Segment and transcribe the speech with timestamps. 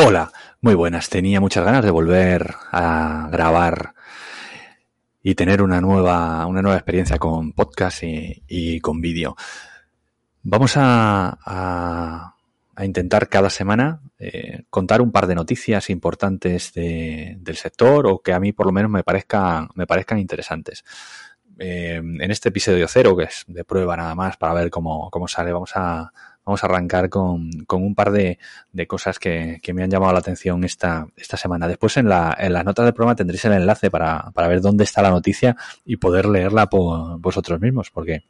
[0.00, 0.30] Hola,
[0.60, 1.08] muy buenas.
[1.08, 3.94] Tenía muchas ganas de volver a grabar
[5.20, 9.34] y tener una nueva, una nueva experiencia con podcast y, con vídeo.
[10.44, 12.32] Vamos a,
[12.80, 18.38] intentar cada semana eh, contar un par de noticias importantes del sector o que a
[18.38, 20.84] mí por lo menos me parezcan, me parezcan interesantes.
[21.58, 25.26] Eh, en este episodio cero, que es de prueba nada más para ver cómo, cómo
[25.26, 26.12] sale, vamos a,
[26.48, 28.38] vamos a arrancar con, con un par de,
[28.72, 31.68] de cosas que, que, me han llamado la atención esta, esta semana.
[31.68, 34.84] Después en, la, en las notas del programa tendréis el enlace para, para ver dónde
[34.84, 38.24] está la noticia y poder leerla por vosotros mismos, porque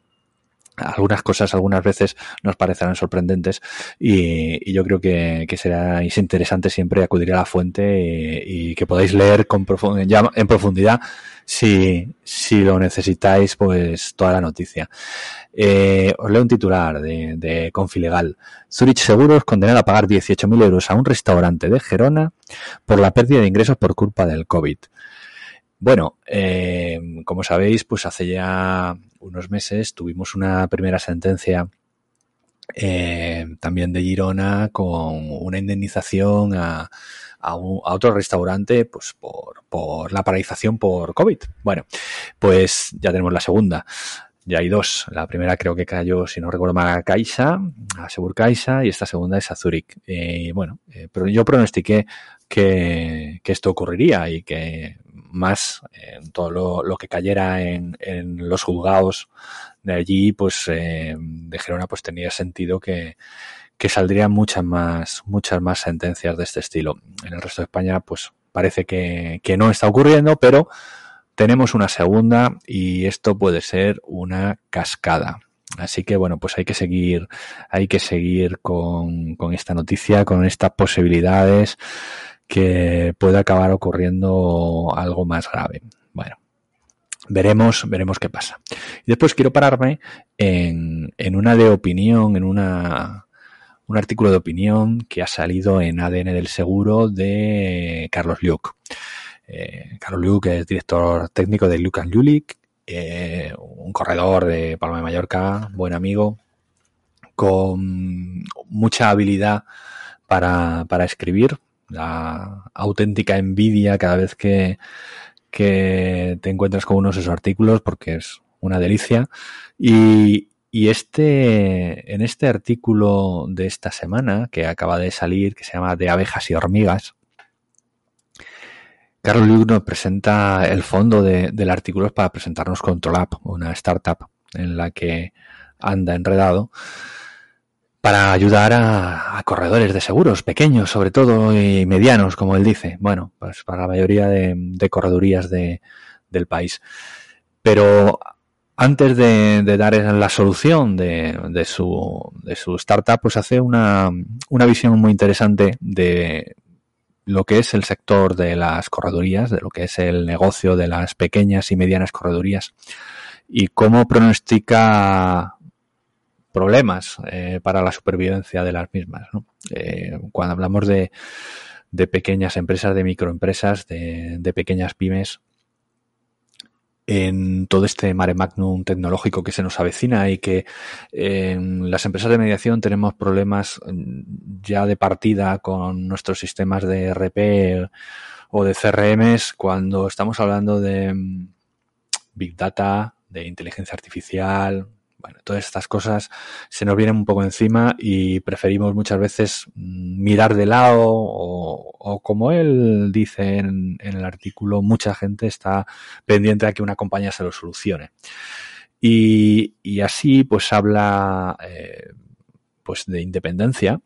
[0.81, 3.61] algunas cosas algunas veces nos parecerán sorprendentes
[3.99, 8.75] y, y yo creo que, que seráis interesante siempre acudir a la fuente y, y
[8.75, 10.99] que podáis leer con profundidad, en profundidad
[11.45, 14.87] si, si lo necesitáis pues toda la noticia.
[15.51, 18.37] Eh, os leo un titular de, de Confilegal.
[18.71, 22.31] Zurich Seguros condenado a pagar 18.000 euros a un restaurante de Gerona
[22.85, 24.77] por la pérdida de ingresos por culpa del COVID.
[25.79, 31.69] Bueno, eh, como sabéis, pues hace ya unos meses tuvimos una primera sentencia
[32.75, 36.89] eh, también de Girona con una indemnización a,
[37.39, 41.39] a, otro restaurante pues por, por la paralización por COVID.
[41.63, 41.85] Bueno,
[42.37, 43.85] pues ya tenemos la segunda.
[44.45, 45.05] Ya hay dos.
[45.11, 47.59] La primera creo que cayó, si no recuerdo mal, a Caixa,
[47.97, 48.33] a Segur
[48.83, 49.97] y esta segunda es a Zurich.
[50.07, 52.05] Eh, bueno, eh, pero yo pronostiqué
[52.47, 54.97] que, que, esto ocurriría y que
[55.29, 59.29] más eh, todo lo, lo, que cayera en, en, los juzgados
[59.83, 63.17] de allí, pues eh, de Gerona, pues tenía sentido que,
[63.77, 66.99] que saldrían muchas más, muchas más sentencias de este estilo.
[67.25, 70.67] En el resto de España, pues parece que, que no está ocurriendo, pero
[71.35, 75.39] tenemos una segunda y esto puede ser una cascada.
[75.77, 77.27] Así que bueno, pues hay que seguir,
[77.69, 81.77] hay que seguir con, con esta noticia, con estas posibilidades
[82.49, 85.83] que puede acabar ocurriendo algo más grave.
[86.13, 86.35] Bueno,
[87.29, 88.59] veremos, veremos qué pasa.
[89.05, 89.99] Y después quiero pararme
[90.35, 93.27] en, en una de opinión, en una,
[93.85, 98.75] un artículo de opinión que ha salido en ADN del Seguro de Carlos Liuk.
[99.47, 102.57] Eh, Carlos Liuk es director técnico de Luke Julik,
[102.87, 106.39] eh, un corredor de Palma de Mallorca, buen amigo,
[107.35, 109.65] con mucha habilidad
[110.25, 114.79] para, para escribir, la auténtica envidia cada vez que,
[115.51, 119.29] que te encuentras con uno de sus artículos porque es una delicia.
[119.77, 125.73] Y, y este, en este artículo de esta semana que acaba de salir, que se
[125.73, 127.15] llama De abejas y hormigas,
[129.21, 134.29] Carlos Luke nos presenta el fondo de, del artículo para presentarnos Control App, una startup
[134.53, 135.33] en la que
[135.77, 136.71] anda enredado
[138.01, 142.97] para ayudar a, corredores de seguros, pequeños sobre todo y medianos, como él dice.
[142.99, 145.81] Bueno, pues para la mayoría de, corredurías de,
[146.29, 146.81] del país.
[147.61, 148.19] Pero
[148.75, 154.11] antes de, de dar la solución de, su, de su startup, pues hace una
[154.67, 156.55] visión muy interesante de
[157.25, 160.87] lo que es el sector de las corredurías, de lo que es el negocio de
[160.87, 162.73] las pequeñas y medianas corredurías
[163.49, 165.55] y cómo pronostica
[166.51, 169.27] problemas eh, para la supervivencia de las mismas.
[169.71, 171.11] Eh, cuando hablamos de,
[172.07, 175.41] pequeñas empresas, de microempresas, de, pequeñas pymes,
[177.07, 180.65] en todo este mare magnum tecnológico que se nos avecina y que
[181.11, 183.79] en las empresas de mediación tenemos problemas
[184.61, 187.89] ya de partida con nuestros sistemas de RP
[188.51, 191.15] o de CRMs cuando estamos hablando de
[192.35, 194.87] Big Data, de inteligencia artificial,
[195.19, 196.29] bueno, todas estas cosas
[196.69, 202.19] se nos vienen un poco encima y preferimos muchas veces mirar de lado o, o
[202.21, 205.85] como él dice en, en, el artículo, mucha gente está
[206.25, 208.11] pendiente a que una compañía se lo solucione.
[209.01, 212.11] Y, y así pues habla eh,
[212.83, 214.01] pues de independencia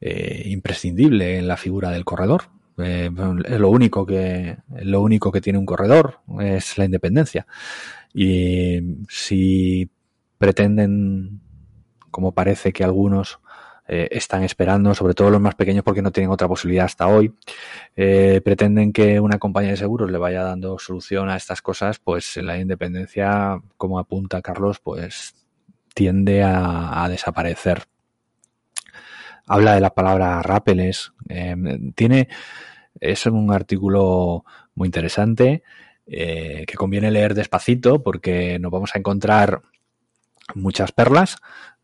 [0.00, 2.51] eh, imprescindible en la figura del corredor.
[2.78, 3.10] Eh,
[3.58, 7.46] lo único que lo único que tiene un corredor es la independencia.
[8.14, 9.90] Y si
[10.38, 11.40] pretenden,
[12.10, 13.40] como parece que algunos
[13.88, 17.34] eh, están esperando, sobre todo los más pequeños porque no tienen otra posibilidad hasta hoy,
[17.96, 22.36] eh, pretenden que una compañía de seguros le vaya dando solución a estas cosas, pues
[22.38, 25.34] la independencia, como apunta Carlos, pues
[25.94, 27.91] tiende a desaparecer.
[29.46, 31.56] Habla de la palabra rápeles, eh,
[31.94, 32.28] tiene,
[33.00, 34.44] es un artículo
[34.74, 35.62] muy interesante,
[36.06, 39.62] eh, que conviene leer despacito porque nos vamos a encontrar
[40.54, 41.36] muchas perlas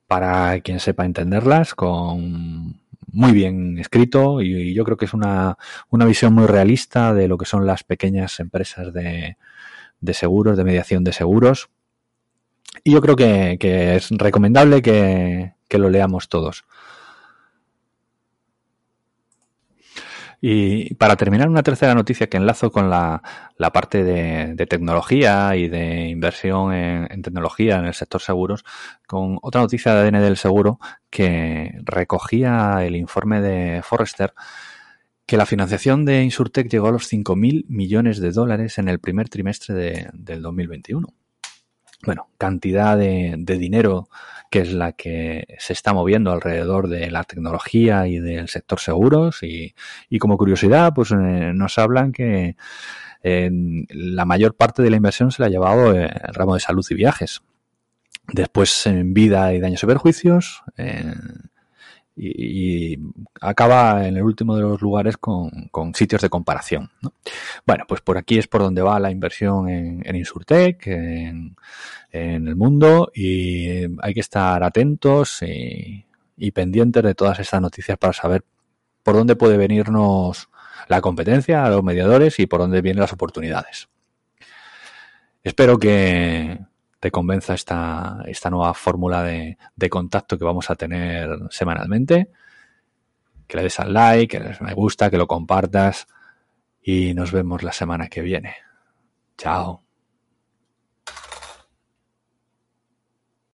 [0.06, 2.81] para quien sepa entenderlas con
[3.12, 5.56] muy bien escrito y, yo creo que es una,
[5.90, 9.37] una, visión muy realista de lo que son las pequeñas empresas de,
[10.00, 11.70] de seguros, de mediación de seguros.
[12.84, 16.64] Y yo creo que, que es recomendable que, que lo leamos todos.
[20.40, 23.23] Y para terminar, una tercera noticia que enlazo con la,
[23.56, 28.64] la parte de, tecnología y de inversión en, en, tecnología en el sector seguros,
[29.06, 30.79] con otra noticia de ADN del seguro
[31.11, 34.32] que recogía el informe de Forrester
[35.29, 39.29] que la financiación de Insurtech llegó a los 5.000 millones de dólares en el primer
[39.29, 41.06] trimestre de, del 2021.
[42.04, 44.08] Bueno, cantidad de, dinero
[44.50, 49.42] que es la que se está moviendo alrededor de la tecnología y del sector seguros.
[49.42, 49.74] Y,
[50.08, 52.56] y como curiosidad, pues eh, nos hablan que
[53.22, 53.50] eh,
[53.90, 56.94] la mayor parte de la inversión se la ha llevado el ramo de salud y
[56.94, 57.42] viajes.
[58.28, 60.62] Después en vida y daños y perjuicios.
[60.76, 61.14] Eh,
[62.18, 62.98] y,
[63.40, 66.90] acaba en el último de los lugares con, con sitios de comparación.
[67.00, 67.14] ¿no?
[67.66, 71.56] Bueno, pues por aquí es por donde va la inversión en, en Insurtech, en,
[72.10, 76.04] en, el mundo, y hay que estar atentos y,
[76.36, 78.44] y, pendientes de todas estas noticias para saber
[79.02, 80.48] por dónde puede venirnos
[80.88, 83.88] la competencia, a los mediadores y por dónde vienen las oportunidades.
[85.42, 86.58] Espero que,
[87.00, 92.30] te convenza esta, esta nueva fórmula de, de, contacto que vamos a tener semanalmente.
[93.46, 96.06] Que le des al like, que le des me gusta, que lo compartas
[96.82, 98.56] y nos vemos la semana que viene.
[99.36, 99.88] Chao.